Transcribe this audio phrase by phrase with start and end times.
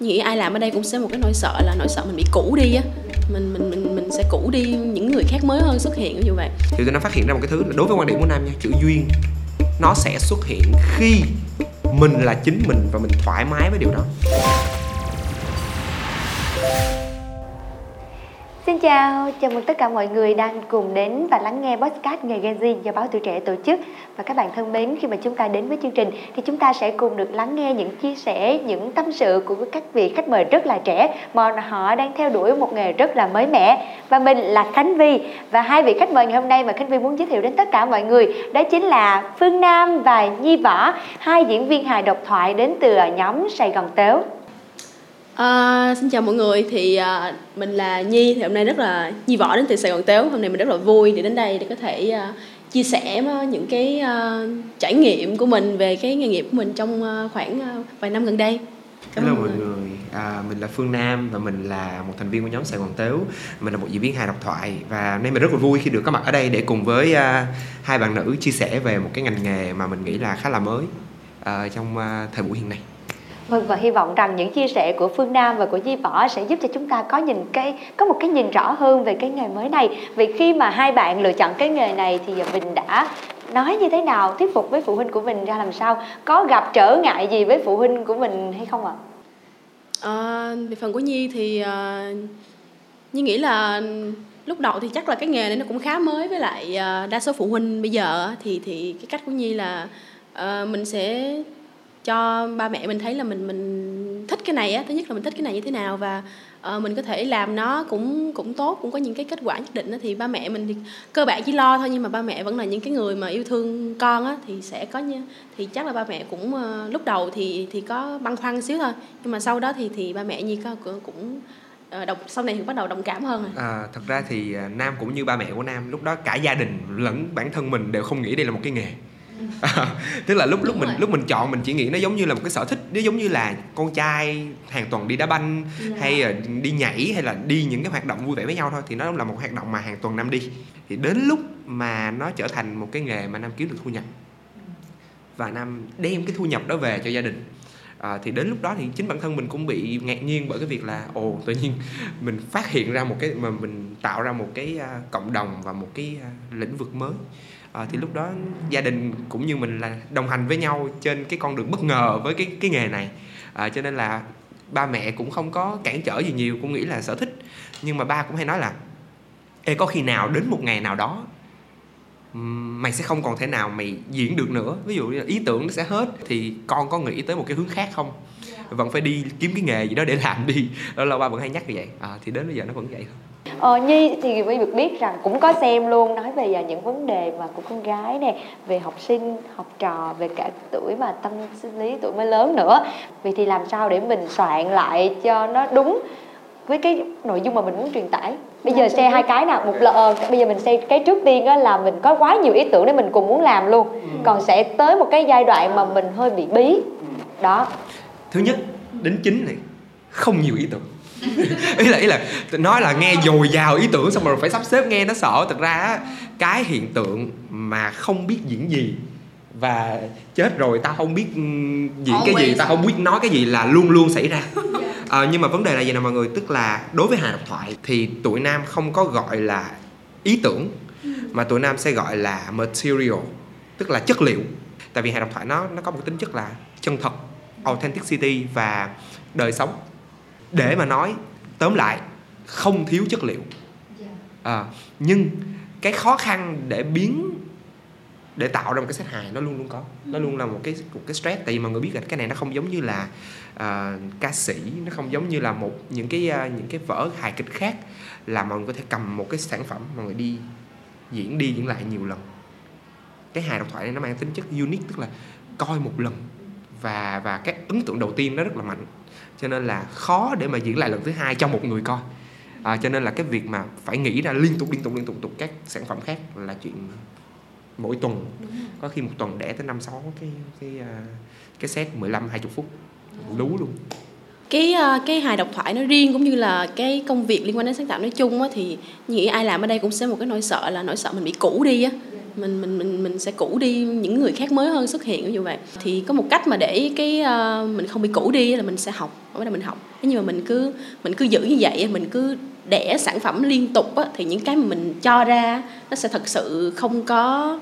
[0.00, 2.16] nghĩ ai làm ở đây cũng sẽ một cái nỗi sợ là nỗi sợ mình
[2.16, 2.82] bị cũ đi á.
[3.32, 6.34] Mình mình mình mình sẽ cũ đi, những người khác mới hơn xuất hiện như
[6.34, 6.48] vậy.
[6.70, 8.26] Thì tôi nó phát hiện ra một cái thứ là đối với quan điểm của
[8.26, 9.08] nam nha, chữ duyên,
[9.80, 10.62] nó sẽ xuất hiện
[10.96, 11.22] khi
[11.92, 14.04] mình là chính mình và mình thoải mái với điều đó.
[18.78, 22.24] Xin chào, chào mừng tất cả mọi người đang cùng đến và lắng nghe podcast
[22.24, 23.80] Nghề Gen Z do báo Tuổi Trẻ tổ chức.
[24.16, 26.56] Và các bạn thân mến, khi mà chúng ta đến với chương trình thì chúng
[26.56, 30.08] ta sẽ cùng được lắng nghe những chia sẻ, những tâm sự của các vị
[30.08, 33.46] khách mời rất là trẻ mà họ đang theo đuổi một nghề rất là mới
[33.46, 33.96] mẻ.
[34.08, 36.88] Và mình là Khánh Vi và hai vị khách mời ngày hôm nay mà Khánh
[36.88, 40.26] Vi muốn giới thiệu đến tất cả mọi người đó chính là Phương Nam và
[40.26, 44.18] Nhi Võ, hai diễn viên hài độc thoại đến từ nhóm Sài Gòn Tếu.
[45.38, 46.66] À, xin chào mọi người.
[46.70, 48.34] Thì à, mình là Nhi.
[48.34, 50.28] Thì hôm nay rất là Nhi Võ đến từ Sài Gòn Tếu.
[50.28, 52.32] Hôm nay mình rất là vui để đến đây để có thể à,
[52.72, 54.40] chia sẻ những cái à,
[54.78, 58.10] trải nghiệm của mình về cái nghề nghiệp của mình trong à, khoảng à, vài
[58.10, 58.60] năm gần đây.
[59.14, 62.42] Cảm Hello mọi người, à, mình là Phương Nam và mình là một thành viên
[62.42, 63.20] của nhóm Sài Gòn Tếu.
[63.60, 65.78] Mình là một diễn viên hài độc thoại và hôm nay mình rất là vui
[65.78, 67.46] khi được có mặt ở đây để cùng với uh,
[67.82, 70.48] hai bạn nữ chia sẻ về một cái ngành nghề mà mình nghĩ là khá
[70.48, 70.84] là mới
[71.40, 72.78] uh, trong uh, thời buổi hiện nay
[73.48, 76.28] Vâng và hy vọng rằng những chia sẻ của Phương Nam và của Di Võ
[76.28, 79.14] sẽ giúp cho chúng ta có nhìn cái có một cái nhìn rõ hơn về
[79.14, 79.88] cái nghề mới này.
[80.16, 83.08] Vì khi mà hai bạn lựa chọn cái nghề này thì mình đã
[83.52, 86.44] nói như thế nào thuyết phục với phụ huynh của mình ra làm sao có
[86.44, 88.92] gặp trở ngại gì với phụ huynh của mình hay không ạ?
[90.02, 92.10] À, về phần của Nhi thì à,
[93.12, 93.82] Nhi nghĩ là
[94.46, 97.06] lúc đầu thì chắc là cái nghề này nó cũng khá mới với lại à,
[97.10, 99.88] đa số phụ huynh bây giờ thì thì cái cách của Nhi là
[100.32, 101.34] à, mình sẽ
[102.04, 104.84] cho ba mẹ mình thấy là mình mình thích cái này á.
[104.88, 106.22] Thứ nhất là mình thích cái này như thế nào và
[106.76, 109.58] uh, mình có thể làm nó cũng cũng tốt cũng có những cái kết quả
[109.58, 110.76] nhất định đó, thì ba mẹ mình thì
[111.12, 113.26] cơ bản chỉ lo thôi nhưng mà ba mẹ vẫn là những cái người mà
[113.26, 115.22] yêu thương con á thì sẽ có như
[115.56, 118.78] thì chắc là ba mẹ cũng uh, lúc đầu thì thì có băn khoăn xíu
[118.78, 118.92] thôi.
[119.24, 121.40] Nhưng mà sau đó thì thì ba mẹ nhi có cũng
[121.90, 123.52] ờ, đồng sau này thì bắt đầu đồng cảm hơn rồi.
[123.56, 126.34] À, thật ra thì à, nam cũng như ba mẹ của nam lúc đó cả
[126.34, 128.86] gia đình lẫn bản thân mình đều không nghĩ đây là một cái nghề.
[130.26, 132.34] tức là lúc lúc mình lúc mình chọn mình chỉ nghĩ nó giống như là
[132.34, 135.64] một cái sở thích nó giống như là con trai hàng tuần đi đá banh
[135.80, 135.92] yeah.
[135.92, 135.96] Dạ.
[136.00, 136.32] hay là
[136.62, 138.94] đi nhảy hay là đi những cái hoạt động vui vẻ với nhau thôi thì
[138.94, 140.50] nó là một hoạt động mà hàng tuần năm đi
[140.88, 143.90] thì đến lúc mà nó trở thành một cái nghề mà nam kiếm được thu
[143.90, 144.04] nhập
[145.36, 147.44] và nam đem cái thu nhập đó về cho gia đình
[147.98, 150.58] à, thì đến lúc đó thì chính bản thân mình cũng bị ngạc nhiên bởi
[150.58, 151.72] cái việc là ồ tự nhiên
[152.20, 155.62] mình phát hiện ra một cái mà mình tạo ra một cái uh, cộng đồng
[155.62, 157.12] và một cái uh, lĩnh vực mới
[157.78, 158.28] à, thì lúc đó
[158.70, 161.84] gia đình cũng như mình là đồng hành với nhau trên cái con đường bất
[161.84, 163.10] ngờ với cái cái nghề này.
[163.52, 164.22] À, cho nên là
[164.72, 167.38] ba mẹ cũng không có cản trở gì nhiều cũng nghĩ là sở thích.
[167.82, 168.72] Nhưng mà ba cũng hay nói là
[169.64, 171.26] Ê có khi nào đến một ngày nào đó
[172.32, 174.76] mày sẽ không còn thể nào mày diễn được nữa.
[174.84, 177.56] Ví dụ như ý tưởng nó sẽ hết thì con có nghĩ tới một cái
[177.56, 178.12] hướng khác không?
[178.70, 180.68] Vẫn phải đi kiếm cái nghề gì đó để làm đi.
[180.96, 181.88] Đó là ba vẫn hay nhắc như vậy.
[182.00, 183.27] À, thì đến bây giờ nó vẫn vậy thôi
[183.60, 187.06] Ờ, Nhi thì mới được biết rằng cũng có xem luôn nói về những vấn
[187.06, 188.36] đề mà của con gái nè
[188.66, 191.32] về học sinh học trò về cả tuổi mà tâm
[191.62, 192.86] sinh lý tuổi mới lớn nữa.
[193.22, 196.00] Vì thì làm sao để mình soạn lại cho nó đúng
[196.66, 198.32] với cái nội dung mà mình muốn truyền tải?
[198.64, 201.18] Bây giờ xe hai cái nào một là ờ, bây giờ mình xe cái trước
[201.24, 203.88] tiên á là mình có quá nhiều ý tưởng để mình cùng muốn làm luôn.
[203.92, 203.98] Ừ.
[204.24, 206.74] còn sẽ tới một cái giai đoạn mà mình hơi bị bí.
[206.74, 207.06] Ừ.
[207.42, 207.66] đó.
[208.30, 208.56] Thứ nhất
[209.02, 209.56] đến chính này
[210.10, 210.80] không nhiều ý tưởng
[211.78, 212.20] ý là ý là
[212.52, 215.46] nói là nghe dồi dào ý tưởng xong rồi phải sắp xếp nghe nó sợ.
[215.48, 216.00] Thực ra
[216.38, 218.94] cái hiện tượng mà không biết diễn gì
[219.60, 220.00] và
[220.34, 221.26] chết rồi tao không biết
[222.04, 224.42] diễn cái gì tao không biết nói cái gì là luôn luôn xảy ra.
[225.08, 226.28] À, nhưng mà vấn đề là gì nào mọi người?
[226.34, 229.70] Tức là đối với hài độc thoại thì tụi nam không có gọi là
[230.22, 230.70] ý tưởng
[231.32, 233.18] mà tụi nam sẽ gọi là material
[233.78, 234.40] tức là chất liệu.
[234.92, 236.48] Tại vì hài độc thoại nó nó có một tính chất là
[236.80, 237.12] chân thật
[237.64, 238.88] authenticity và
[239.34, 239.74] đời sống
[240.52, 241.14] để mà nói
[241.58, 242.00] tóm lại
[242.46, 243.40] không thiếu chất liệu.
[244.42, 244.64] À,
[244.98, 245.30] nhưng
[245.80, 247.30] cái khó khăn để biến
[248.36, 249.84] để tạo ra một cái set hài nó luôn luôn có.
[250.04, 252.16] Nó luôn là một cái một cái stress tại vì mọi người biết là cái
[252.16, 253.08] này nó không giống như là
[253.54, 257.10] uh, ca sĩ nó không giống như là một những cái uh, những cái vở
[257.20, 257.76] hài kịch khác
[258.26, 260.38] là mọi người có thể cầm một cái sản phẩm mọi người đi
[261.12, 262.18] diễn đi diễn lại nhiều lần.
[263.32, 265.08] Cái hài độc thoại này nó mang tính chất unique tức là
[265.58, 266.14] coi một lần.
[266.82, 268.86] Và và cái ấn tượng đầu tiên nó rất là mạnh
[269.40, 271.98] cho nên là khó để mà diễn lại lần thứ hai cho một người coi.
[272.62, 275.04] À, cho nên là cái việc mà phải nghĩ ra liên tục liên tục liên
[275.04, 276.74] tục tục các sản phẩm khác là chuyện
[277.78, 278.26] mỗi tuần.
[278.80, 280.30] Có khi một tuần đẻ tới năm sáu cái
[280.60, 281.02] cái à,
[281.58, 282.66] cái set 15 20 phút.
[283.36, 283.68] Lú luôn.
[284.50, 287.56] Cái à, cái hài độc thoại nói riêng cũng như là cái công việc liên
[287.56, 288.78] quan đến sáng tạo nói chung á thì
[289.08, 291.24] nghĩ ai làm ở đây cũng sẽ một cái nỗi sợ là nỗi sợ mình
[291.24, 291.90] bị cũ đi á
[292.40, 295.42] mình mình mình mình sẽ cũ đi những người khác mới hơn xuất hiện dụ
[295.42, 295.56] vậy.
[295.82, 298.76] Thì có một cách mà để cái uh, mình không bị cũ đi là mình
[298.76, 299.78] sẽ học ở đây mình học.
[300.02, 300.72] Nếu như mà mình cứ
[301.04, 302.36] mình cứ giữ như vậy mình cứ
[302.68, 306.08] đẻ sản phẩm liên tục á, thì những cái mà mình cho ra nó sẽ
[306.08, 307.60] thật sự không có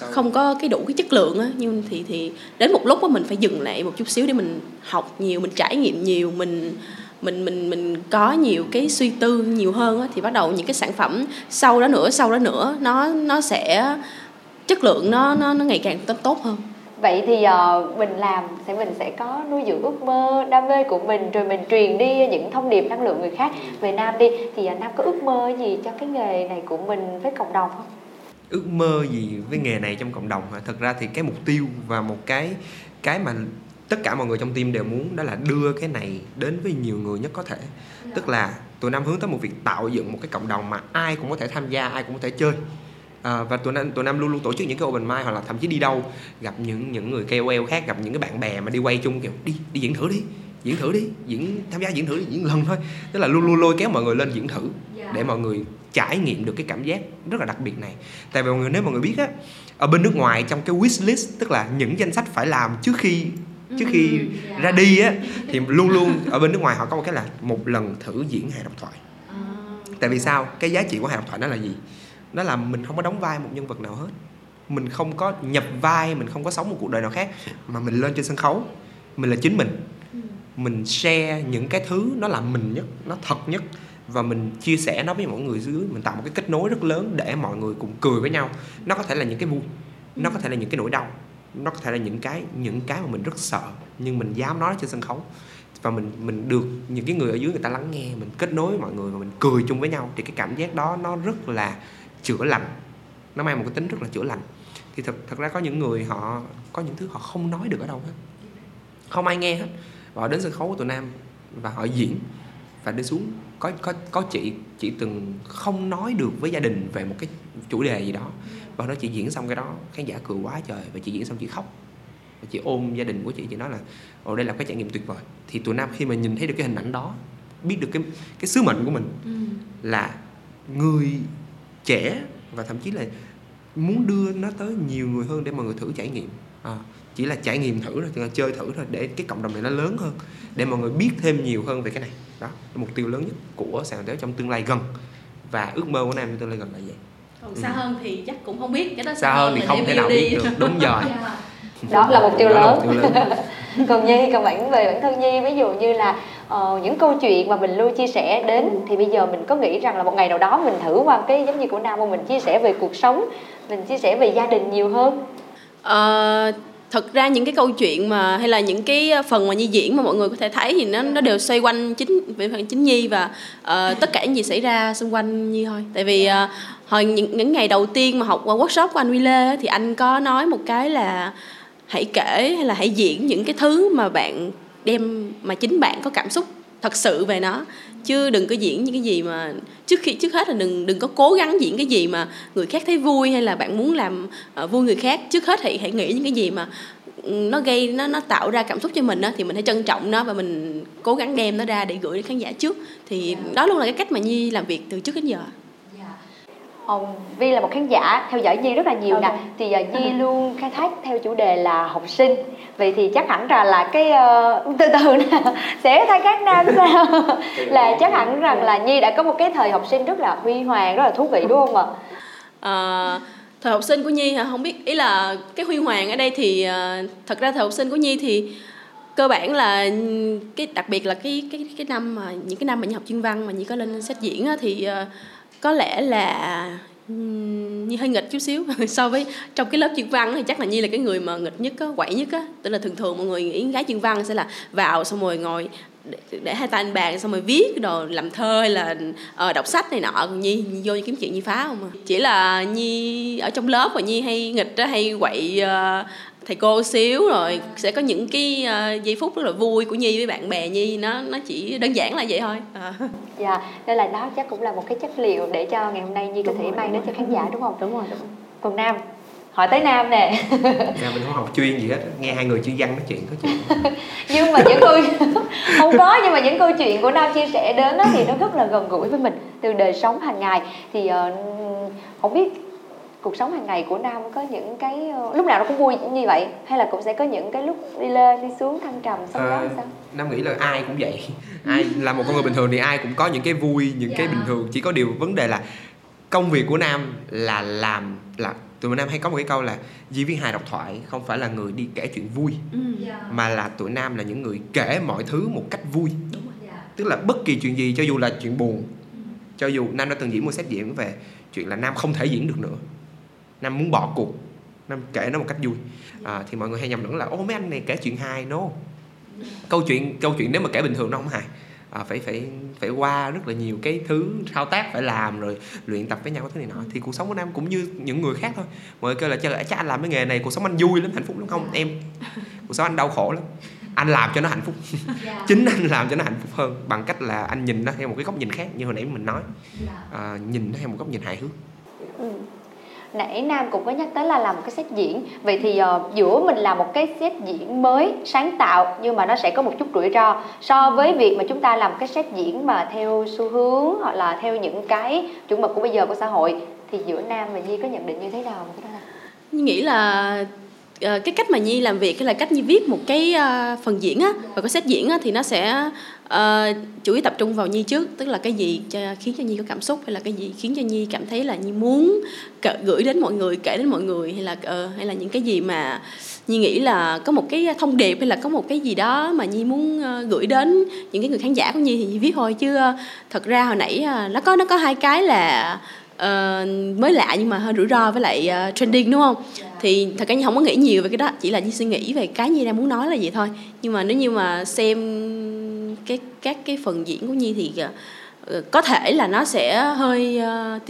[0.00, 1.50] không có cái đủ cái chất lượng á.
[1.56, 4.32] Nhưng thì thì đến một lúc á mình phải dừng lại một chút xíu để
[4.32, 6.72] mình học nhiều mình trải nghiệm nhiều mình
[7.22, 10.66] mình mình mình có nhiều cái suy tư nhiều hơn á, thì bắt đầu những
[10.66, 13.96] cái sản phẩm sau đó nữa sau đó nữa nó nó sẽ
[14.66, 16.56] chất lượng nó nó nó ngày càng tốt tốt hơn.
[17.02, 20.84] Vậy thì uh, mình làm thì mình sẽ có nuôi dưỡng ước mơ đam mê
[20.84, 24.18] của mình rồi mình truyền đi những thông điệp năng lượng người khác về nam
[24.18, 24.26] đi.
[24.56, 27.52] Thì uh, nam có ước mơ gì cho cái nghề này của mình với cộng
[27.52, 27.86] đồng không?
[28.50, 30.60] Ước mơ gì với nghề này trong cộng đồng hả?
[30.66, 32.50] Thật ra thì cái mục tiêu và một cái
[33.02, 33.32] cái mà
[33.88, 36.72] tất cả mọi người trong team đều muốn đó là đưa cái này đến với
[36.72, 37.58] nhiều người nhất có thể.
[38.14, 40.80] Tức là tụi nam hướng tới một việc tạo dựng một cái cộng đồng mà
[40.92, 42.52] ai cũng có thể tham gia ai cũng có thể chơi.
[43.22, 45.32] À, và tụi nam tụi nam luôn luôn tổ chức những cái open mic hoặc
[45.32, 48.40] là thậm chí đi đâu gặp những những người KOL khác gặp những cái bạn
[48.40, 50.22] bè mà đi quay chung kiểu đi đi diễn thử đi
[50.64, 52.76] diễn thử đi diễn tham gia diễn thử đi, diễn lần thôi.
[53.12, 55.12] Tức là luôn luôn lôi kéo mọi người lên diễn thử dạ.
[55.14, 57.00] để mọi người trải nghiệm được cái cảm giác
[57.30, 57.94] rất là đặc biệt này.
[58.32, 59.28] Tại vì mọi người nếu mọi người biết á
[59.78, 62.76] ở bên nước ngoài trong cái wish list tức là những danh sách phải làm
[62.82, 63.26] trước khi
[63.78, 64.58] trước khi ừ, dạ.
[64.58, 65.14] ra đi á
[65.48, 68.24] thì luôn luôn ở bên nước ngoài họ có một cái là một lần thử
[68.28, 68.92] diễn hài độc thoại.
[69.28, 69.36] À.
[70.00, 70.48] tại vì sao?
[70.60, 71.74] Cái giá trị của hài độc thoại đó là gì?
[72.32, 74.08] Đó là mình không có đóng vai một nhân vật nào hết.
[74.68, 77.30] Mình không có nhập vai mình không có sống một cuộc đời nào khác.
[77.68, 78.64] Mà mình lên trên sân khấu
[79.16, 79.80] mình là chính mình.
[80.12, 80.18] Ừ.
[80.56, 83.62] mình share những cái thứ nó là mình nhất nó thật nhất.
[84.08, 86.68] Và mình chia sẻ nó với mọi người dưới mình tạo một cái kết nối
[86.68, 88.50] rất lớn để mọi người cùng cười với nhau.
[88.86, 89.60] Nó có thể là những cái vui
[90.18, 91.06] nó có thể là những cái nỗi đau
[91.54, 93.62] nó có thể là những cái những cái mà mình rất sợ,
[93.98, 95.24] nhưng mình dám nói trên sân khấu.
[95.82, 98.52] Và mình mình được những cái người ở dưới người ta lắng nghe, mình kết
[98.52, 100.96] nối với mọi người và mình cười chung với nhau, thì cái cảm giác đó
[101.02, 101.76] nó rất là
[102.22, 102.66] chữa lành.
[103.34, 104.40] Nó mang một cái tính rất là chữa lành.
[104.96, 106.42] Thì thật thật ra có những người họ,
[106.72, 108.12] có những thứ họ không nói được ở đâu hết.
[109.08, 109.68] Không ai nghe hết.
[110.14, 111.10] Và họ đến sân khấu của tụi nam
[111.62, 112.18] và họ diễn
[112.84, 113.32] và đi xuống.
[113.58, 117.28] Có có có chị chị từng không nói được với gia đình về một cái
[117.68, 118.30] chủ đề gì đó.
[118.76, 121.24] Và nó chị diễn xong cái đó khán giả cười quá trời và chị diễn
[121.24, 121.74] xong chị khóc.
[122.42, 123.78] Và chị ôm gia đình của chị chị nói là
[124.24, 125.18] ồ đây là cái trải nghiệm tuyệt vời.
[125.48, 127.14] Thì tụi nam khi mà nhìn thấy được cái hình ảnh đó
[127.62, 128.02] biết được cái
[128.38, 129.30] cái sứ mệnh của mình ừ.
[129.82, 130.14] là
[130.76, 131.12] người
[131.84, 132.22] trẻ
[132.52, 133.04] và thậm chí là
[133.76, 136.28] muốn đưa nó tới nhiều người hơn để mọi người thử trải nghiệm.
[136.62, 136.78] À,
[137.14, 139.70] chỉ là trải nghiệm thử rồi chơi thử thôi để cái cộng đồng này nó
[139.70, 140.12] lớn hơn
[140.56, 142.10] để mọi người biết thêm nhiều hơn về cái này.
[142.40, 144.78] Đó là mục tiêu lớn nhất của sàn téo trong tương lai gần.
[145.50, 146.94] Và ước mơ của nam trong tương lai gần là vậy
[147.42, 147.72] còn xa ừ.
[147.76, 150.38] hơn thì chắc cũng không biết cái đó xa hơn thì không thể nào biết
[150.44, 150.50] được.
[150.58, 151.02] đúng rồi.
[151.90, 153.28] Đó là mục tiêu lớn, mục tiêu lớn.
[153.88, 156.16] còn nhi còn bản về bản thân nhi ví dụ như là
[156.54, 159.56] uh, những câu chuyện mà mình luôn chia sẻ đến thì bây giờ mình có
[159.56, 161.98] nghĩ rằng là một ngày nào đó mình thử qua cái giống như của nam
[161.98, 163.24] mà mình chia sẻ về cuộc sống
[163.68, 165.26] mình chia sẻ về gia đình nhiều hơn?
[165.80, 166.54] Uh,
[166.90, 169.96] thật ra những cái câu chuyện mà hay là những cái phần mà nhi diễn
[169.96, 172.66] mà mọi người có thể thấy thì nó nó đều xoay quanh chính về phần
[172.66, 173.30] chính nhi và
[173.60, 175.84] uh, tất cả những gì xảy ra xung quanh nhi thôi.
[175.94, 176.50] Tại vì uh,
[176.88, 179.94] hồi những, những ngày đầu tiên mà học qua workshop của anh Wille thì anh
[179.94, 181.32] có nói một cái là
[181.86, 184.50] hãy kể hay là hãy diễn những cái thứ mà bạn
[184.84, 186.44] đem mà chính bạn có cảm xúc
[186.82, 187.64] thật sự về nó.
[188.04, 189.52] Chứ đừng có diễn những cái gì mà
[189.86, 192.66] trước khi trước hết là đừng đừng có cố gắng diễn cái gì mà người
[192.66, 194.28] khác thấy vui hay là bạn muốn làm
[194.64, 195.20] uh, vui người khác.
[195.30, 196.68] Trước hết thì hãy nghĩ những cái gì mà
[197.22, 199.62] ừ, nó gây nó nó tạo ra cảm xúc cho mình đó, thì mình hãy
[199.62, 202.52] trân trọng nó và mình cố gắng đem nó ra để gửi đến khán giả
[202.52, 202.76] trước.
[203.08, 205.38] Thì đó luôn là cái cách mà nhi làm việc từ trước đến giờ.
[206.88, 209.38] Hồng Vi là một khán giả theo dõi Nhi rất là nhiều nè.
[209.58, 212.34] Thì uh, Nhi luôn khai thác theo chủ đề là học sinh.
[212.78, 215.42] Vậy thì chắc hẳn rằng là cái uh, từ từ nè
[215.84, 217.06] sẽ thay các nam sao?
[217.66, 220.36] Là chắc hẳn rằng là Nhi đã có một cái thời học sinh rất là
[220.42, 221.84] huy hoàng rất là thú vị đúng không ạ?
[222.60, 223.20] À,
[223.60, 224.46] thời học sinh của Nhi hả?
[224.50, 227.72] Không biết ý là cái huy hoàng ở đây thì uh, thật ra thời học
[227.72, 228.52] sinh của Nhi thì
[229.16, 229.88] cơ bản là
[230.56, 233.02] cái đặc biệt là cái cái cái năm mà những cái năm mà Nhi học
[233.06, 235.08] chuyên văn mà Nhi có lên xét diễn á, thì uh,
[235.60, 240.32] có lẽ là như hơi nghịch chút xíu so với trong cái lớp chuyên văn
[240.34, 242.46] thì chắc là nhi là cái người mà nghịch nhất á quậy nhất á.
[242.62, 245.38] Tức là thường thường mọi người nghĩ gái chuyên văn sẽ là vào xong rồi
[245.38, 245.68] ngồi
[246.04, 248.96] để, để hai tay anh bàn xong rồi viết đồ làm thơ hay là
[249.48, 250.12] uh, đọc sách này nọ.
[250.14, 251.90] Còn nhi, nhi vô kiếm chuyện nhi phá không à?
[252.06, 256.06] Chỉ là nhi ở trong lớp mà nhi hay nghịch á hay quậy uh,
[256.48, 259.94] thầy cô xíu rồi sẽ có những cái uh, giây phút rất là vui của
[259.94, 260.96] nhi với bạn bè nhi.
[260.96, 262.56] Nó nó chỉ đơn giản là vậy thôi.
[262.74, 262.94] À.
[263.38, 266.14] dạ nên là đó chắc cũng là một cái chất liệu để cho ngày hôm
[266.14, 267.74] nay nhi có thể mang đến cho khán giả đúng không?
[267.80, 268.28] Đúng rồi đúng rồi.
[268.60, 268.96] Còn nam?
[269.52, 270.42] Hỏi tới nam nè.
[270.62, 273.36] Nam mình không học chuyên gì hết nghe hai người chuyên văn nói chuyện có
[273.42, 273.82] chuyện.
[274.28, 274.96] Nhưng mà những câu
[275.78, 278.34] không có nhưng mà những câu chuyện của nam chia sẻ đến đó thì nó
[278.40, 279.38] rất là gần gũi với mình.
[279.60, 280.60] Từ đời sống hàng ngày
[280.92, 282.67] thì uh, không biết
[283.22, 285.94] cuộc sống hàng ngày của nam có những cái ờ, lúc nào nó cũng vui
[286.12, 286.46] như vậy?
[286.66, 289.42] Hay là cũng sẽ có những cái lúc đi lên đi xuống thăng trầm sóng
[289.42, 289.84] gió Ờ, sao?
[290.12, 291.20] Nam nghĩ là ai cũng vậy.
[291.64, 294.12] Ai là một con người bình thường thì ai cũng có những cái vui những
[294.16, 294.32] cái Dạ.
[294.32, 294.68] bình thường.
[294.72, 295.62] Chỉ có điều vấn đề là
[296.30, 299.76] công việc của Nam là làm là tụi Nam hay có một cái câu là
[300.10, 302.78] diễn viên hài độc thoại không phải là người đi kể chuyện vui ừ.
[303.30, 306.10] mà là tụi Nam là những người kể mọi thứ một cách vui.
[306.32, 306.70] Đúng rồi.
[306.96, 308.82] Tức là bất kỳ chuyện gì cho dù là chuyện buồn
[309.56, 311.14] cho dù Nam đã từng diễn một set diễn về
[311.52, 312.76] chuyện là Nam không thể diễn được nữa
[313.60, 314.34] Nam muốn bỏ cuộc.
[314.88, 315.74] Nam kể nó một cách vui.
[316.24, 318.44] À, thì mọi người hay nhầm lẫn là ô mấy anh này kể chuyện hài
[318.44, 318.60] no
[319.68, 321.42] câu chuyện câu chuyện nếu mà kể bình thường nó không hài.
[321.90, 322.48] À, phải phải
[322.80, 326.32] phải qua rất là nhiều cái thứ thao tác phải làm rồi luyện tập với
[326.32, 326.82] nhau cái thứ này nọ.
[326.92, 328.64] Thì cuộc sống của nam cũng như những người khác thôi.
[329.00, 331.00] Mọi người kêu là chắc, chắc anh làm cái nghề này cuộc sống anh vui
[331.00, 331.48] lắm hạnh phúc lắm.
[331.48, 331.88] Không em
[332.68, 333.44] cuộc sống anh đau khổ lắm.
[333.94, 334.74] Anh làm cho nó hạnh phúc.
[335.48, 338.08] Chính anh làm cho nó hạnh phúc hơn bằng cách là anh nhìn nó theo
[338.08, 339.42] một cái góc nhìn khác như hồi nãy mình nói.
[340.12, 341.50] À, nhìn nó theo một góc nhìn hài hước.
[342.18, 342.32] Ừ.
[343.12, 346.14] Nãy Nam cũng có nhắc tới là làm một cái set diễn Vậy thì uh,
[346.14, 349.62] giữa mình làm một cái set diễn mới, sáng tạo Nhưng mà nó sẽ có
[349.62, 352.88] một chút rủi ro So với việc mà chúng ta làm cái set diễn mà
[352.92, 356.26] theo xu hướng Hoặc là theo những cái chuẩn mực của bây giờ của xã
[356.26, 356.56] hội
[356.92, 358.54] Thì giữa Nam và Nhi có nhận định như thế nào?
[358.56, 358.90] không?
[359.52, 360.44] Nhi nghĩ là
[361.00, 363.76] Ờ, cái cách mà Nhi làm việc hay là cách Nhi viết một cái ờ,
[363.84, 365.90] phần diễn á và có xét diễn á thì nó sẽ
[366.24, 368.08] uh, chủ yếu tập trung vào Nhi trước.
[368.16, 370.52] Tức là cái gì cho, khiến cho Nhi có cảm xúc hay là cái gì
[370.58, 372.20] khiến cho Nhi cảm thấy là Nhi muốn
[372.84, 375.42] gửi đến mọi người kể đến mọi người hay là uh, hay là những cái
[375.42, 376.00] gì mà
[376.48, 379.32] Nhi nghĩ là có một cái thông điệp hay là có một cái gì đó
[379.32, 382.18] mà Nhi muốn uh, gửi đến những cái người khán giả của Nhi thì Nhi
[382.18, 382.54] viết thôi.
[382.54, 382.80] Chứ uh,
[383.30, 385.78] thật ra hồi nãy uh, nó có nó có hai cái là
[386.14, 389.36] uh, mới lạ nhưng mà hơi rủi ro với lại uh, trending đúng không?
[389.80, 391.84] Thì thật ra Nhi không có nghĩ nhiều về cái đó, chỉ là Nhi suy
[391.84, 393.48] nghĩ về cái Nhi đang muốn nói là gì thôi.
[393.82, 397.90] Nhưng mà nếu như mà xem cái, các cái phần diễn của Nhi thì à,
[398.70, 400.40] có thể là nó sẽ hơi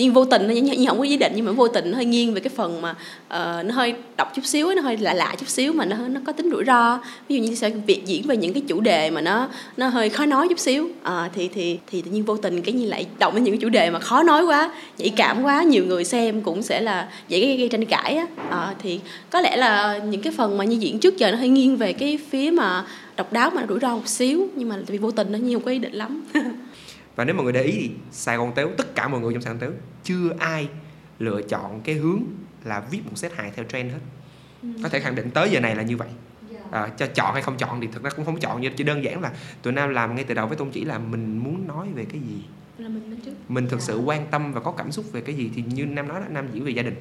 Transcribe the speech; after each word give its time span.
uh, 0.09 0.15
vô 0.15 0.25
tình 0.25 0.43
thôi 0.47 0.61
Nhi 0.61 0.87
không 0.87 0.99
có 0.99 1.05
ý 1.05 1.17
định 1.17 1.33
nhưng 1.37 1.45
mà 1.45 1.53
vô 1.53 1.69
tình 1.69 1.91
nó 1.91 1.97
hơi 1.97 2.05
nghiêng 2.05 2.35
về 2.35 2.41
cái 2.41 2.51
phần 2.57 2.83
mà 2.83 2.91
uh, 2.91 3.67
nó 3.67 3.75
hơi 3.75 3.95
đọc 4.17 4.33
chút 4.35 4.45
xíu 4.45 4.75
nó 4.75 4.83
hơi 4.83 4.97
lạ 4.97 5.15
lạ 5.15 5.35
chút 5.39 5.49
xíu 5.49 5.73
mà 5.73 5.85
nó 5.85 5.97
nó 5.97 6.21
có 6.27 6.33
tính 6.33 6.51
rủi 6.51 6.65
ro. 6.65 7.01
Ví 7.29 7.37
dụ 7.37 7.43
như 7.43 7.55
sẽ 7.55 7.71
việc 7.71 8.07
diễn 8.07 8.27
về 8.27 8.37
những 8.37 8.53
cái 8.53 8.63
chủ 8.69 8.81
đề 8.81 9.11
mà 9.11 9.21
nó 9.21 9.49
nó 9.77 9.89
hơi 9.89 10.09
khó 10.09 10.27
nói 10.27 10.49
chút 10.49 10.59
xíu. 10.59 10.89
À, 11.03 11.31
thì 11.35 11.49
thì 11.55 11.79
thì 11.91 12.03
tự 12.03 12.11
nhiên 12.11 12.25
vô 12.25 12.37
tình 12.37 12.63
cái 12.63 12.75
như 12.75 12.87
lại 12.87 13.07
động 13.19 13.35
đến 13.35 13.45
những 13.45 13.55
cái 13.55 13.61
chủ 13.61 13.69
đề 13.69 13.91
mà 13.91 13.99
khó 13.99 14.23
nói 14.23 14.45
quá 14.45 14.71
nhạy 14.99 15.09
cảm 15.17 15.43
quá 15.43 15.63
nhiều 15.63 15.85
người 15.87 16.05
xem 16.05 16.43
cũng 16.43 16.63
sẽ 16.63 16.81
là 16.81 17.09
dễ 17.29 17.41
gây, 17.41 17.57
gây 17.57 17.69
tranh 17.69 17.85
cãi 17.85 18.17
á. 18.17 18.27
À, 18.51 18.75
thì 18.83 19.01
có 19.31 19.41
lẽ 19.41 19.57
là 19.57 19.99
những 19.99 20.23
cái 20.23 20.33
phần 20.37 20.59
mà 20.59 20.65
như 20.65 20.77
diễn 20.77 20.99
trước 20.99 21.19
giờ 21.19 21.31
nó 21.31 21.37
hơi 21.37 21.49
nghiêng 21.49 21.77
về 21.77 21.93
cái 21.93 22.19
phía 22.31 22.51
mà 22.51 22.85
độc 23.17 23.33
đáo 23.33 23.51
mà 23.51 23.61
nó 23.61 23.67
rủi 23.69 23.81
ro 23.81 23.89
một 23.89 24.09
xíu 24.09 24.49
nhưng 24.55 24.69
mà 24.69 24.75
tại 24.75 24.85
vì 24.89 24.99
vô 24.99 25.11
tình 25.11 25.33
nó 25.33 25.39
nhiều 25.39 25.59
cái 25.59 25.65
có 25.65 25.71
ý 25.71 25.79
định 25.79 25.95
lắm. 25.95 26.23
và 27.19 27.25
nếu 27.25 27.35
mọi 27.35 27.45
người 27.45 27.53
để 27.53 27.63
ý 27.63 27.73
thì 27.73 27.91
Sài 28.13 28.37
Gòn 28.37 28.53
Tếu 28.55 28.71
tất 28.77 28.95
cả 28.95 29.09
mọi 29.09 29.21
người 29.21 29.33
trong 29.33 29.43
Sài 29.43 29.53
Gòn 29.53 29.61
Tếu 29.61 29.71
chưa 30.05 30.31
ai 30.39 30.69
lựa 31.19 31.43
chọn 31.43 31.81
cái 31.81 31.95
hướng 31.95 32.23
là 32.65 32.81
viết 32.81 33.01
một 33.05 33.13
set 33.15 33.33
hài 33.33 33.51
theo 33.51 33.65
trend 33.65 33.93
hết. 33.93 33.99
Có 34.83 34.89
thể 34.89 35.01
khẳng 35.01 35.15
định 35.15 35.31
tới 35.31 35.51
giờ 35.51 35.61
này 35.61 35.77
là 35.77 35.83
như 35.83 35.97
vậy. 35.97 36.09
À, 36.71 36.89
cho 36.97 37.07
chọn 37.07 37.33
hay 37.33 37.43
không 37.43 37.57
chọn 37.57 37.81
thì 37.81 37.89
thực 37.93 38.03
ra 38.03 38.11
cũng 38.11 38.25
không 38.25 38.41
chọn 38.41 38.63
chỉ 38.77 38.85
đơn 38.85 39.05
giản 39.05 39.21
là 39.21 39.33
tụi 39.63 39.73
nam 39.73 39.91
làm 39.91 40.15
ngay 40.15 40.25
từ 40.25 40.35
đầu 40.35 40.47
với 40.47 40.57
tôn 40.57 40.71
chỉ 40.71 40.85
là 40.85 40.99
mình 40.99 41.39
muốn 41.39 41.67
nói 41.67 41.89
về 41.95 42.05
cái 42.05 42.21
gì. 42.21 42.45
Là 42.79 42.89
mình 42.89 43.21
mình 43.49 43.69
thực 43.69 43.81
sự 43.81 43.99
quan 43.99 44.27
tâm 44.31 44.53
và 44.53 44.61
có 44.61 44.71
cảm 44.73 44.93
xúc 44.93 45.05
về 45.13 45.21
cái 45.21 45.35
gì 45.35 45.51
thì 45.55 45.63
như 45.63 45.87
nam 45.87 46.09
nói 46.09 46.21
đó 46.21 46.27
nam 46.31 46.49
diễn 46.53 46.65
về 46.65 46.71
gia 46.71 46.83
đình. 46.83 46.97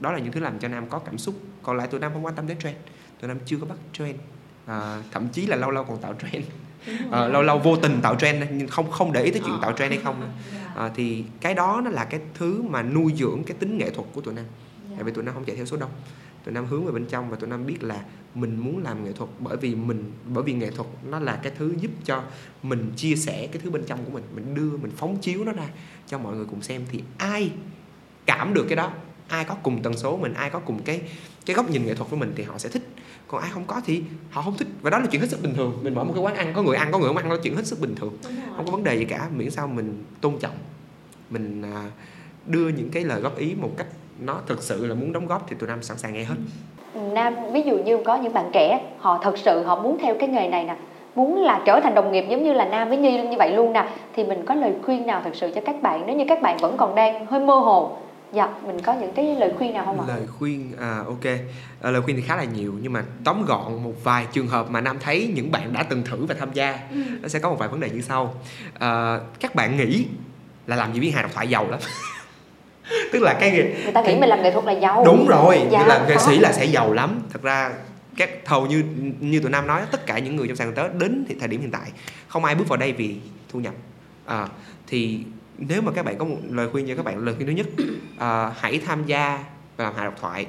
Đó 0.00 0.12
là 0.12 0.18
những 0.18 0.32
thứ 0.32 0.40
làm 0.40 0.58
cho 0.58 0.68
nam 0.68 0.88
có 0.88 0.98
cảm 0.98 1.18
xúc. 1.18 1.34
Còn 1.62 1.76
lại 1.76 1.86
tụi 1.86 2.00
nam 2.00 2.12
không 2.12 2.24
quan 2.24 2.34
tâm 2.34 2.46
đến 2.46 2.58
trend. 2.58 2.76
Tụi 3.20 3.28
nam 3.28 3.38
chưa 3.46 3.56
có 3.60 3.66
bắt 3.66 3.78
trend. 3.92 4.16
À, 4.66 5.02
thậm 5.10 5.28
chí 5.28 5.46
là 5.46 5.56
lâu 5.56 5.70
lâu 5.70 5.84
còn 5.84 6.00
tạo 6.00 6.14
trend 6.22 6.44
à, 7.10 7.26
lâu 7.26 7.42
lâu 7.42 7.58
vô 7.58 7.76
tình 7.76 8.00
tạo 8.02 8.14
trend 8.14 8.44
nhưng 8.52 8.68
không 8.68 8.90
không 8.90 9.12
để 9.12 9.22
ý 9.22 9.30
tới 9.30 9.42
chuyện 9.46 9.56
tạo 9.62 9.72
trend 9.72 9.92
hay 9.92 10.00
không 10.04 10.32
à, 10.76 10.90
thì 10.94 11.24
cái 11.40 11.54
đó 11.54 11.80
nó 11.84 11.90
là 11.90 12.04
cái 12.04 12.20
thứ 12.34 12.62
mà 12.62 12.82
nuôi 12.82 13.12
dưỡng 13.16 13.44
cái 13.46 13.56
tính 13.60 13.78
nghệ 13.78 13.90
thuật 13.90 14.08
của 14.12 14.20
tụi 14.20 14.34
nam. 14.34 14.44
Tại 14.94 15.04
vì 15.04 15.12
tụi 15.12 15.24
nam 15.24 15.34
không 15.34 15.44
chạy 15.44 15.56
theo 15.56 15.66
số 15.66 15.76
đông. 15.76 15.90
Tụi 16.44 16.54
nam 16.54 16.66
hướng 16.66 16.86
về 16.86 16.92
bên 16.92 17.06
trong 17.06 17.30
và 17.30 17.36
tụi 17.36 17.50
nam 17.50 17.66
biết 17.66 17.82
là 17.82 18.04
mình 18.34 18.56
muốn 18.56 18.82
làm 18.84 19.04
nghệ 19.04 19.12
thuật 19.12 19.30
bởi 19.38 19.56
vì 19.56 19.74
mình 19.74 20.12
bởi 20.26 20.44
vì 20.44 20.52
nghệ 20.52 20.70
thuật 20.70 20.88
nó 21.10 21.18
là 21.18 21.40
cái 21.42 21.52
thứ 21.58 21.74
giúp 21.80 21.90
cho 22.04 22.22
mình 22.62 22.92
chia 22.96 23.16
sẻ 23.16 23.48
cái 23.52 23.62
thứ 23.62 23.70
bên 23.70 23.84
trong 23.86 24.04
của 24.04 24.10
mình 24.10 24.24
mình 24.34 24.54
đưa 24.54 24.76
mình 24.76 24.90
phóng 24.96 25.18
chiếu 25.20 25.44
nó 25.44 25.52
ra 25.52 25.68
cho 26.06 26.18
mọi 26.18 26.36
người 26.36 26.46
cùng 26.50 26.62
xem. 26.62 26.82
Thì 26.90 27.02
ai 27.18 27.50
cảm 28.26 28.54
được 28.54 28.66
cái 28.68 28.76
đó? 28.76 28.92
Ai 29.28 29.44
có 29.44 29.54
cùng 29.54 29.82
tần 29.82 29.96
số 29.96 30.16
mình? 30.16 30.34
Ai 30.34 30.50
có 30.50 30.58
cùng 30.58 30.82
cái 30.82 31.02
cái 31.46 31.56
góc 31.56 31.70
nhìn 31.70 31.86
nghệ 31.86 31.94
thuật 31.94 32.10
với 32.10 32.20
mình 32.20 32.32
thì 32.36 32.42
họ 32.42 32.58
sẽ 32.58 32.68
thích 32.68 32.82
còn 33.30 33.40
ai 33.40 33.50
không 33.50 33.64
có 33.66 33.80
thì 33.84 34.02
họ 34.30 34.42
không 34.42 34.56
thích. 34.56 34.68
Và 34.82 34.90
đó 34.90 34.98
là 34.98 35.06
chuyện 35.10 35.20
hết 35.20 35.26
sức 35.30 35.42
bình 35.42 35.54
thường. 35.54 35.78
Mình 35.82 35.94
mở 35.94 36.04
một 36.04 36.12
cái 36.14 36.22
quán 36.22 36.34
ăn 36.34 36.52
có 36.56 36.62
người 36.62 36.76
ăn 36.76 36.88
có 36.92 36.98
người 36.98 37.08
không 37.08 37.16
ăn 37.16 37.28
đó 37.28 37.34
là 37.34 37.40
chuyện 37.42 37.56
hết 37.56 37.66
sức 37.66 37.80
bình 37.80 37.94
thường. 37.94 38.12
Không 38.56 38.66
có 38.66 38.72
vấn 38.72 38.84
đề 38.84 38.94
gì 38.96 39.04
cả. 39.04 39.28
Miễn 39.36 39.50
sao 39.50 39.66
mình 39.66 40.04
tôn 40.20 40.38
trọng. 40.40 40.54
Mình 41.30 41.62
à, 41.62 41.90
đưa 42.46 42.68
những 42.68 42.90
cái 42.92 43.04
lời 43.04 43.20
góp 43.20 43.38
ý 43.38 43.54
một 43.60 43.70
cách 43.76 43.86
nó 44.20 44.40
thực 44.46 44.62
sự 44.62 44.86
là 44.86 44.94
muốn 44.94 45.12
đóng 45.12 45.26
góp 45.26 45.46
thì 45.48 45.56
tụi 45.58 45.68
nam 45.68 45.82
sẵn 45.82 45.98
sàng 45.98 46.12
nghe 46.12 46.24
hết. 46.24 46.34
Nam 47.12 47.34
ví 47.52 47.62
dụ 47.62 47.78
như 47.78 47.98
có 48.04 48.16
những 48.16 48.32
bạn 48.32 48.50
trẻ 48.52 48.80
họ 48.98 49.20
thật 49.22 49.38
sự 49.38 49.62
họ 49.62 49.82
muốn 49.82 49.98
theo 50.00 50.14
cái 50.20 50.28
nghề 50.28 50.48
này 50.48 50.64
nè 50.64 50.76
muốn 51.14 51.36
là 51.36 51.62
trở 51.66 51.80
thành 51.80 51.94
đồng 51.94 52.12
nghiệp 52.12 52.24
giống 52.30 52.44
như 52.44 52.52
là 52.52 52.64
Nam 52.64 52.88
với 52.88 52.98
Nhi 52.98 53.22
như 53.22 53.36
vậy 53.38 53.56
luôn 53.56 53.72
nè 53.72 53.88
thì 54.14 54.24
mình 54.24 54.44
có 54.46 54.54
lời 54.54 54.72
khuyên 54.84 55.06
nào 55.06 55.20
thật 55.24 55.30
sự 55.34 55.52
cho 55.54 55.60
các 55.66 55.82
bạn? 55.82 56.06
Nếu 56.06 56.16
như 56.16 56.24
các 56.28 56.42
bạn 56.42 56.56
vẫn 56.56 56.76
còn 56.76 56.94
đang 56.94 57.26
hơi 57.26 57.40
mơ 57.40 57.54
hồ 57.54 57.96
dạ 58.32 58.48
mình 58.66 58.80
có 58.80 58.94
những 58.94 59.12
cái 59.14 59.36
lời 59.36 59.52
khuyên 59.58 59.72
nào 59.72 59.84
không 59.84 60.00
ạ? 60.00 60.04
Lời 60.08 60.26
khuyên 60.38 60.72
à, 60.80 61.02
ok. 61.06 61.24
À, 61.80 61.90
lời 61.90 62.02
khuyên 62.02 62.16
thì 62.16 62.22
khá 62.22 62.36
là 62.36 62.44
nhiều 62.44 62.74
nhưng 62.82 62.92
mà 62.92 63.04
tóm 63.24 63.44
gọn 63.46 63.84
một 63.84 64.04
vài 64.04 64.26
trường 64.32 64.46
hợp 64.46 64.70
mà 64.70 64.80
nam 64.80 64.98
thấy 65.00 65.32
những 65.34 65.52
bạn 65.52 65.72
đã 65.72 65.82
từng 65.82 66.02
thử 66.02 66.26
và 66.26 66.34
tham 66.38 66.52
gia 66.52 66.78
nó 67.22 67.28
sẽ 67.28 67.38
có 67.38 67.50
một 67.50 67.56
vài 67.58 67.68
vấn 67.68 67.80
đề 67.80 67.90
như 67.90 68.00
sau. 68.00 68.34
À, 68.78 69.18
các 69.40 69.54
bạn 69.54 69.76
nghĩ 69.76 70.06
là 70.66 70.76
làm 70.76 70.92
diễn 70.92 71.02
viên 71.02 71.12
hài 71.12 71.22
độc 71.22 71.32
thoại 71.34 71.48
giàu 71.48 71.70
lắm? 71.70 71.80
Tức 73.12 73.22
là 73.22 73.34
cái 73.40 73.50
người 73.50 73.92
ta 73.92 74.02
nghĩ 74.02 74.16
mình 74.16 74.28
làm 74.28 74.42
nghệ 74.42 74.50
thuật 74.50 74.64
là 74.64 74.72
giàu. 74.72 75.04
Đúng 75.04 75.26
rồi 75.28 75.60
Dạ, 75.70 75.86
là 75.86 76.06
nghệ 76.08 76.16
sĩ 76.18 76.38
là 76.38 76.52
sẽ 76.52 76.64
giàu 76.64 76.92
lắm. 76.92 77.20
Thật 77.32 77.42
ra 77.42 77.70
các 78.16 78.30
hầu 78.46 78.66
như 78.66 78.84
như 79.20 79.40
tụi 79.40 79.50
nam 79.50 79.66
nói 79.66 79.82
tất 79.90 80.06
cả 80.06 80.18
những 80.18 80.36
người 80.36 80.48
trong 80.48 80.56
sàn 80.56 80.72
tới 80.74 80.88
đến 80.98 81.24
thì 81.28 81.34
thời 81.38 81.48
điểm 81.48 81.60
hiện 81.60 81.70
tại 81.70 81.90
không 82.28 82.44
ai 82.44 82.54
bước 82.54 82.68
vào 82.68 82.76
đây 82.76 82.92
vì 82.92 83.16
thu 83.52 83.60
nhập. 83.60 83.74
À, 84.26 84.48
thì 84.86 85.20
nếu 85.68 85.82
mà 85.82 85.92
các 85.92 86.04
bạn 86.04 86.18
có 86.18 86.24
một 86.24 86.36
lời 86.50 86.68
khuyên 86.72 86.88
cho 86.88 86.94
các 86.96 87.04
bạn 87.04 87.24
lời 87.24 87.34
khuyên 87.34 87.46
thứ 87.46 87.52
nhất 87.52 87.66
à, 88.18 88.52
hãy 88.58 88.80
tham 88.86 89.06
gia 89.06 89.44
và 89.76 89.84
làm 89.84 89.94
hài 89.94 90.04
độc 90.04 90.14
thoại 90.20 90.46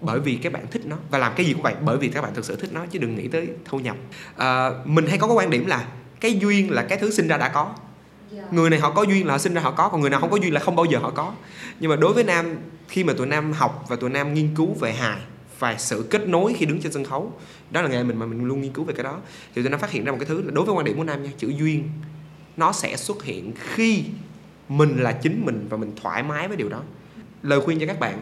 bởi 0.00 0.20
vì 0.20 0.36
các 0.36 0.52
bạn 0.52 0.66
thích 0.70 0.82
nó. 0.86 0.96
Và 1.10 1.18
làm 1.18 1.32
cái 1.36 1.46
gì 1.46 1.52
cũng 1.52 1.62
vậy 1.62 1.74
bởi 1.84 1.98
vì 1.98 2.08
các 2.08 2.22
bạn 2.22 2.34
thực 2.34 2.44
sự 2.44 2.56
thích 2.56 2.70
nó 2.72 2.86
chứ 2.86 2.98
đừng 2.98 3.16
nghĩ 3.16 3.28
tới 3.28 3.48
thu 3.64 3.78
nhập. 3.78 3.96
À, 4.36 4.70
mình 4.84 5.06
hay 5.06 5.18
có 5.18 5.26
cái 5.26 5.36
quan 5.36 5.50
điểm 5.50 5.66
là 5.66 5.86
cái 6.20 6.38
duyên 6.38 6.70
là 6.70 6.82
cái 6.82 6.98
thứ 6.98 7.10
sinh 7.10 7.28
ra 7.28 7.36
đã 7.36 7.48
có. 7.48 7.74
Người 8.50 8.70
này 8.70 8.80
họ 8.80 8.90
có 8.90 9.02
duyên 9.02 9.26
là 9.26 9.32
họ 9.32 9.38
sinh 9.38 9.54
ra 9.54 9.60
họ 9.60 9.70
có 9.70 9.88
còn 9.88 10.00
người 10.00 10.10
nào 10.10 10.20
không 10.20 10.30
có 10.30 10.36
duyên 10.36 10.54
là 10.54 10.60
không 10.60 10.76
bao 10.76 10.84
giờ 10.84 10.98
họ 10.98 11.10
có. 11.10 11.32
Nhưng 11.80 11.90
mà 11.90 11.96
đối 11.96 12.12
với 12.12 12.24
nam 12.24 12.56
khi 12.88 13.04
mà 13.04 13.12
tụi 13.12 13.26
nam 13.26 13.52
học 13.52 13.84
và 13.88 13.96
tụi 13.96 14.10
nam 14.10 14.34
nghiên 14.34 14.54
cứu 14.54 14.74
về 14.80 14.92
hài 14.92 15.20
và 15.58 15.76
sự 15.78 16.06
kết 16.10 16.28
nối 16.28 16.54
khi 16.54 16.66
đứng 16.66 16.80
trên 16.80 16.92
sân 16.92 17.04
khấu 17.04 17.32
đó 17.70 17.82
là 17.82 17.88
nghề 17.88 18.02
mình 18.02 18.18
mà 18.18 18.26
mình 18.26 18.44
luôn 18.44 18.60
nghiên 18.60 18.72
cứu 18.72 18.84
về 18.84 18.94
cái 18.94 19.04
đó 19.04 19.18
thì 19.54 19.62
tụi 19.62 19.70
nam 19.70 19.80
phát 19.80 19.90
hiện 19.90 20.04
ra 20.04 20.12
một 20.12 20.18
cái 20.20 20.26
thứ 20.26 20.42
là 20.42 20.50
đối 20.50 20.64
với 20.64 20.74
quan 20.74 20.84
điểm 20.84 20.96
của 20.96 21.04
nam 21.04 21.22
nha 21.22 21.30
chữ 21.38 21.48
duyên 21.48 21.88
nó 22.56 22.72
sẽ 22.72 22.96
xuất 22.96 23.24
hiện 23.24 23.52
khi 23.56 24.04
mình 24.76 24.96
là 24.96 25.12
chính 25.12 25.46
mình 25.46 25.66
và 25.70 25.76
mình 25.76 25.92
thoải 26.02 26.22
mái 26.22 26.48
với 26.48 26.56
điều 26.56 26.68
đó. 26.68 26.82
Lời 27.42 27.60
khuyên 27.60 27.80
cho 27.80 27.86
các 27.86 28.00
bạn 28.00 28.20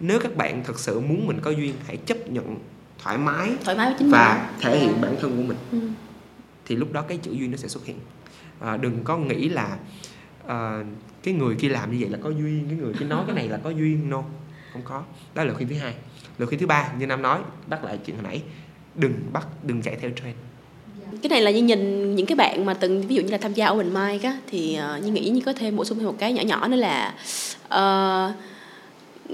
nếu 0.00 0.20
các 0.20 0.36
bạn 0.36 0.64
thật 0.64 0.78
sự 0.78 1.00
muốn 1.00 1.26
mình 1.26 1.38
có 1.42 1.50
duyên 1.50 1.74
hãy 1.86 1.96
chấp 1.96 2.30
nhận 2.30 2.56
thoải 2.98 3.18
mái 3.18 3.56
thoải 3.64 3.76
mái 3.76 3.86
với 3.86 3.96
chính 3.98 4.10
và 4.10 4.50
thể 4.60 4.78
hiện 4.78 5.00
bản 5.00 5.16
thân 5.20 5.36
của 5.36 5.42
mình. 5.42 5.56
Mình 5.72 5.82
ừ. 5.82 5.88
thì 6.66 6.76
lúc 6.76 6.92
đó 6.92 7.02
cái 7.02 7.18
chữ 7.18 7.32
duyên 7.32 7.50
nó 7.50 7.56
sẽ 7.56 7.68
xuất 7.68 7.84
hiện. 7.84 7.98
À, 8.60 8.76
đừng 8.76 9.04
có 9.04 9.18
nghĩ 9.18 9.48
là 9.48 9.76
à, 10.46 10.84
cái 11.22 11.34
người 11.34 11.54
kia 11.54 11.68
làm 11.68 11.92
như 11.92 11.96
vậy 12.00 12.10
là 12.10 12.18
có 12.22 12.30
duyên 12.30 12.64
cái 12.68 12.78
người 12.78 12.94
kia 12.94 13.04
nói 13.04 13.24
cái 13.26 13.36
này 13.36 13.48
là 13.48 13.56
có 13.64 13.70
duyên. 13.70 14.10
No 14.10 14.22
không 14.72 14.82
có. 14.84 15.02
Đó 15.34 15.42
là 15.42 15.44
lời 15.44 15.54
khuyên 15.54 15.68
thứ 15.68 15.74
hai. 15.74 15.94
Lời 16.38 16.46
khuyên 16.46 16.60
thứ 16.60 16.66
ba 16.66 16.92
như 16.98 17.06
nam 17.06 17.22
nói 17.22 17.40
bắt 17.66 17.84
lại 17.84 17.98
chuyện 18.06 18.16
hồi 18.16 18.24
nãy 18.24 18.42
đừng 18.94 19.14
bắt 19.32 19.46
đừng 19.62 19.82
chạy 19.82 19.96
theo 19.96 20.10
trend 20.10 20.36
cái 21.22 21.28
này 21.30 21.40
là 21.40 21.50
như 21.50 21.62
nhìn 21.62 22.14
những 22.16 22.26
cái 22.26 22.36
bạn 22.36 22.64
mà 22.66 22.74
từng 22.74 23.02
ví 23.02 23.14
dụ 23.14 23.22
như 23.22 23.30
là 23.30 23.38
tham 23.38 23.54
gia 23.54 23.68
open 23.70 23.94
mic 23.94 24.22
á 24.22 24.36
thì 24.46 24.74
ờ, 24.74 24.96
uh, 24.98 25.04
như 25.04 25.12
nghĩ 25.12 25.28
như 25.28 25.40
có 25.46 25.52
thêm 25.52 25.76
bổ 25.76 25.84
sung 25.84 25.98
thêm 25.98 26.06
một 26.06 26.18
cái 26.18 26.32
nhỏ 26.32 26.42
nhỏ 26.42 26.68
nữa 26.68 26.76
là 26.76 27.14
uh, 27.64 28.34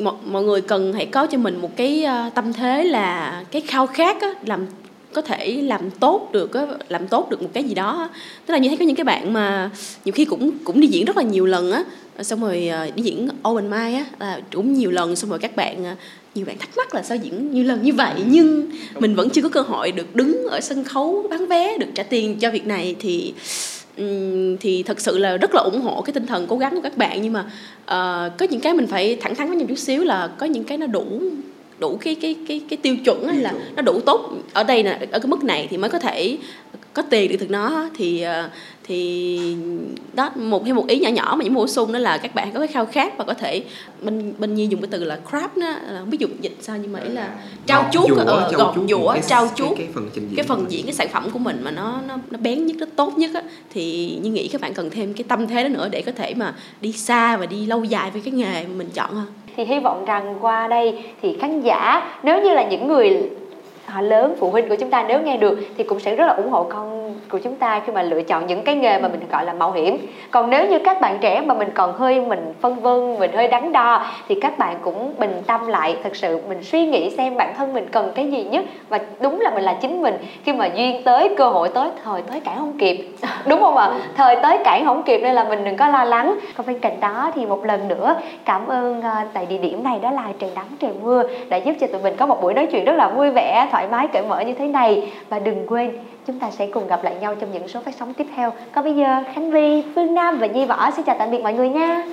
mọi, 0.03 0.15
mọi 0.25 0.43
người 0.43 0.61
cần 0.61 0.93
hãy 0.93 1.07
có 1.07 1.27
cho 1.27 1.39
mình 1.39 1.61
một 1.61 1.77
cái 1.77 2.07
uh, 2.27 2.35
tâm 2.35 2.53
thế 2.53 2.85
là 2.85 3.43
cái 3.51 3.63
khao 3.63 3.87
khát 3.87 4.21
á, 4.21 4.29
làm 4.47 4.67
có 5.13 5.23
thể 5.23 5.63
làm 5.63 5.91
tốt 5.91 6.29
được 6.33 6.55
á, 6.55 6.67
làm 6.89 7.09
tốt 7.09 7.31
được 7.31 7.43
một 7.43 7.49
cái 7.53 7.65
gì 7.65 7.75
đó 7.75 8.09
tức 8.47 8.53
là 8.53 8.59
như 8.59 8.69
thấy 8.69 8.77
có 8.77 8.85
những 8.85 8.97
cái 8.97 9.05
bạn 9.05 9.33
mà 9.33 9.71
nhiều 10.05 10.13
khi 10.13 10.25
cũng 10.25 10.51
cũng 10.65 10.81
đi 10.81 10.89
diễn 10.89 11.05
rất 11.05 11.17
là 11.17 11.23
nhiều 11.23 11.47
lần 11.47 11.73
á 11.73 11.85
xong 12.23 12.41
rồi 12.41 12.71
uh, 12.89 12.97
đi 12.97 13.03
diễn 13.03 13.29
open 13.49 13.71
mic 13.71 13.95
á 13.95 14.07
là 14.19 14.41
cũng 14.53 14.75
nhiều 14.75 14.91
lần 14.91 15.17
xong 15.17 15.31
rồi 15.31 15.39
các 15.39 15.57
bạn 15.57 15.83
uh, 15.93 15.99
nhiều 16.35 16.47
bạn 16.47 16.59
thắc 16.59 16.77
mắc 16.77 16.95
là 16.95 17.03
sao 17.03 17.17
diễn 17.17 17.53
nhiều 17.53 17.65
lần 17.65 17.83
như 17.83 17.93
vậy? 17.93 18.15
Nhưng 18.27 18.71
mình 18.99 19.15
vẫn 19.15 19.31
chưa 19.31 19.43
có 19.43 19.49
cơ 19.49 19.61
hội 19.61 19.93
được 19.93 20.17
đứng 20.17 20.47
ở 20.51 20.61
sân 20.61 20.85
khấu 20.85 21.27
bán 21.31 21.47
vé 21.47 21.79
được 21.79 21.87
trả 21.95 22.03
tiền 22.03 22.39
cho 22.39 22.51
việc 22.51 22.67
này 22.67 22.97
thì 22.99 23.35
thì 24.61 24.83
thật 24.87 25.01
sự 25.01 25.19
là 25.19 25.37
rất 25.37 25.55
là 25.55 25.61
ủng 25.61 25.81
hộ 25.81 26.03
cái 26.03 26.13
tinh 26.13 26.27
thần 26.27 26.47
cố 26.47 26.59
gắng 26.59 26.75
của 26.75 26.81
các 26.81 26.97
bạn. 26.97 27.23
Nhưng 27.23 27.33
mà 27.33 27.41
uh, 27.41 28.39
có 28.39 28.47
những 28.51 28.61
cái 28.61 28.75
mình 28.75 28.87
phải 28.87 29.17
thẳng 29.17 29.35
thắn 29.35 29.49
với 29.49 29.57
nhau 29.57 29.67
chút 29.69 29.79
xíu 29.79 30.05
là 30.05 30.31
có 30.39 30.47
những 30.47 30.65
cái 30.65 30.79
nó 30.79 30.87
đủ 30.87 31.23
đủ 31.79 31.97
cái 31.97 32.15
cái 32.15 32.37
cái 32.49 32.61
cái 32.69 32.77
tiêu 32.77 32.97
chuẩn 33.05 33.29
hay 33.29 33.37
là 33.37 33.55
nó 33.77 33.83
đủ 33.83 34.01
tốt 34.01 34.31
ở 34.53 34.65
đây 34.65 34.83
là 34.83 34.99
ở 35.11 35.19
cái 35.19 35.29
mức 35.29 35.45
này 35.45 35.67
thì 35.71 35.77
mới 35.77 35.91
có 35.91 35.99
thể 35.99 36.39
có 36.93 37.03
tiền 37.03 37.31
được 37.31 37.37
từ 37.41 37.49
nó. 37.49 37.89
Thì 37.97 38.25
thì 38.89 39.41
đó 40.13 40.31
một 40.37 40.65
thêm 40.67 40.77
một 40.77 40.87
ý 40.87 40.99
nhỏ 40.99 41.09
nhỏ 41.09 41.35
mà 41.39 41.45
những 41.45 41.55
bổ 41.55 41.67
sung 41.67 41.93
đó 41.93 41.99
là 41.99 42.19
các 42.19 42.35
bạn 42.35 42.53
có 42.53 42.59
cái 42.59 42.69
khao 42.69 42.87
khát 42.87 43.19
và 43.19 43.25
có 43.25 43.35
thể 43.35 43.63
bên 44.03 44.35
bên 44.39 44.55
nhi 44.55 44.67
dùng 44.67 44.81
cái 44.81 44.89
từ 44.91 45.05
là 45.05 45.19
crap 45.31 45.57
đó 45.57 45.67
là 45.67 45.99
không 45.99 46.11
biết 46.11 46.21
dùng 46.21 46.31
dịch 46.41 46.57
sao 46.61 46.77
nhưng 46.83 46.93
mà 46.93 47.01
ý 47.01 47.09
là 47.09 47.35
trao 47.67 47.89
chuốt 47.93 48.11
ờ, 48.17 48.51
gọt 48.55 48.75
dũa 48.89 49.17
trao 49.27 49.49
chuốt 49.55 49.69
cái, 49.69 49.87
cái 49.87 49.93
phần 49.95 50.11
trình 50.15 50.29
diễn 50.29 50.37
cái 50.37 50.47
phần 50.47 50.67
diễn 50.69 50.85
cái 50.85 50.95
sản 50.95 51.09
phẩm 51.09 51.31
của 51.33 51.39
mình 51.39 51.61
mà 51.63 51.71
nó 51.71 52.01
nó 52.09 52.17
nó 52.31 52.39
bén 52.43 52.67
nhất 52.67 52.77
nó 52.81 52.87
tốt 52.97 53.19
nhất 53.19 53.31
á 53.35 53.43
thì 53.71 54.17
như 54.23 54.31
nghĩ 54.31 54.49
các 54.49 54.61
bạn 54.61 54.75
cần 54.75 54.91
thêm 54.91 55.15
cái 55.15 55.25
tâm 55.29 55.47
thế 55.47 55.63
đó 55.63 55.69
nữa 55.69 55.89
để 55.91 56.03
có 56.03 56.13
thể 56.13 56.35
mà 56.35 56.55
đi 56.81 56.93
xa 56.93 57.37
và 57.37 57.47
đi 57.47 57.67
lâu 57.67 57.85
dài 57.85 58.11
với 58.11 58.23
cái 58.25 58.33
nghề 58.33 58.63
mà 58.63 58.75
mình 58.77 58.89
chọn 58.95 59.15
hơn 59.15 59.27
thì 59.57 59.65
hy 59.65 59.79
vọng 59.79 60.05
rằng 60.05 60.37
qua 60.41 60.69
đây 60.69 61.05
thì 61.23 61.37
khán 61.41 61.61
giả 61.61 62.13
nếu 62.23 62.43
như 62.43 62.51
là 62.51 62.69
những 62.69 62.89
người 62.89 63.31
họ 63.89 64.01
lớn 64.01 64.35
phụ 64.41 64.51
huynh 64.51 64.69
của 64.69 64.77
chúng 64.77 64.91
ta 64.91 65.05
nếu 65.09 65.21
nghe 65.21 65.37
được 65.37 65.59
thì 65.77 65.85
cũng 65.85 66.01
sẽ 66.01 66.17
rất 66.17 66.27
là 66.27 66.33
ủng 66.33 66.51
hộ 66.51 66.67
con 66.69 67.15
của 67.31 67.39
chúng 67.39 67.55
ta 67.55 67.81
khi 67.87 67.93
mà 67.93 68.03
lựa 68.03 68.23
chọn 68.23 68.47
những 68.47 68.65
cái 68.65 68.75
nghề 68.75 68.99
mà 68.99 69.09
mình 69.09 69.21
gọi 69.33 69.45
là 69.45 69.53
mạo 69.53 69.73
hiểm. 69.73 70.07
Còn 70.31 70.51
nếu 70.51 70.69
như 70.69 70.79
các 70.79 71.01
bạn 71.01 71.19
trẻ 71.21 71.41
mà 71.41 71.55
mình 71.55 71.69
còn 71.75 71.93
hơi 71.93 72.21
mình 72.21 72.53
phân 72.61 72.75
vân 72.75 73.19
mình 73.19 73.33
hơi 73.33 73.49
đắn 73.49 73.73
đo 73.73 74.07
thì 74.29 74.41
các 74.41 74.59
bạn 74.59 74.77
cũng 74.83 75.13
bình 75.19 75.43
tâm 75.47 75.67
lại 75.67 75.97
thật 76.03 76.17
sự 76.17 76.41
mình 76.49 76.63
suy 76.63 76.87
nghĩ 76.87 77.11
xem 77.17 77.37
bản 77.37 77.55
thân 77.57 77.73
mình 77.73 77.87
cần 77.93 78.13
cái 78.15 78.31
gì 78.31 78.45
nhất 78.45 78.65
và 78.89 78.99
đúng 79.21 79.41
là 79.41 79.51
mình 79.51 79.63
là 79.63 79.73
chính 79.73 80.03
mình. 80.03 80.15
Khi 80.45 80.53
mà 80.53 80.67
duyên 80.67 81.03
tới 81.03 81.35
cơ 81.37 81.49
hội 81.49 81.69
tới 81.69 81.91
thời 82.05 82.23
tới 82.23 82.41
cản 82.41 82.59
không 82.59 82.79
kịp. 82.79 83.09
Đúng 83.47 83.61
không 83.61 83.77
ạ? 83.77 83.93
Thời 84.17 84.37
tới 84.43 84.59
cản 84.65 84.85
không 84.85 85.03
kịp 85.03 85.21
nên 85.23 85.35
là 85.35 85.45
mình 85.45 85.65
đừng 85.65 85.77
có 85.77 85.89
lo 85.89 86.05
lắng. 86.05 86.39
Còn 86.57 86.67
bên 86.67 86.79
cạnh 86.79 87.01
đó 87.01 87.33
thì 87.35 87.47
một 87.47 87.65
lần 87.65 87.89
nữa 87.89 88.15
cảm 88.45 88.67
ơn 88.67 88.99
uh, 88.99 89.05
tại 89.33 89.47
địa 89.47 89.59
điểm 89.59 89.85
này 89.85 89.99
đó 90.03 90.11
là 90.11 90.25
trời 90.39 90.51
nắng 90.55 90.67
trời 90.81 90.91
mưa 91.03 91.23
đã 91.49 91.57
giúp 91.57 91.73
cho 91.81 91.87
tụi 91.87 92.03
mình 92.03 92.15
có 92.17 92.27
một 92.27 92.43
buổi 92.43 92.55
nói 92.55 92.67
chuyện 92.67 92.85
rất 92.85 92.97
là 92.97 93.09
vui 93.09 93.31
vẻ 93.31 93.69
thoải 93.79 93.89
mái, 93.91 94.09
cởi 94.13 94.23
mở 94.23 94.41
như 94.41 94.55
thế 94.55 94.67
này. 94.67 95.13
Và 95.29 95.39
đừng 95.39 95.67
quên, 95.67 95.91
chúng 96.27 96.39
ta 96.39 96.51
sẽ 96.51 96.67
cùng 96.67 96.87
gặp 96.87 97.05
lại 97.05 97.15
nhau 97.21 97.35
trong 97.35 97.53
những 97.53 97.69
số 97.69 97.81
phát 97.85 97.95
sóng 97.99 98.15
tiếp 98.15 98.27
theo. 98.37 98.53
Còn 98.73 98.85
bây 98.85 98.95
giờ, 98.95 99.23
khánh 99.35 99.51
vi, 99.51 99.83
phương 99.95 100.15
nam 100.15 100.39
và 100.39 100.47
nhi 100.47 100.65
võ 100.65 100.91
xin 100.91 101.05
chào 101.05 101.17
tạm 101.19 101.31
biệt 101.31 101.43
mọi 101.43 101.53
người 101.53 101.69
nha. 101.69 102.05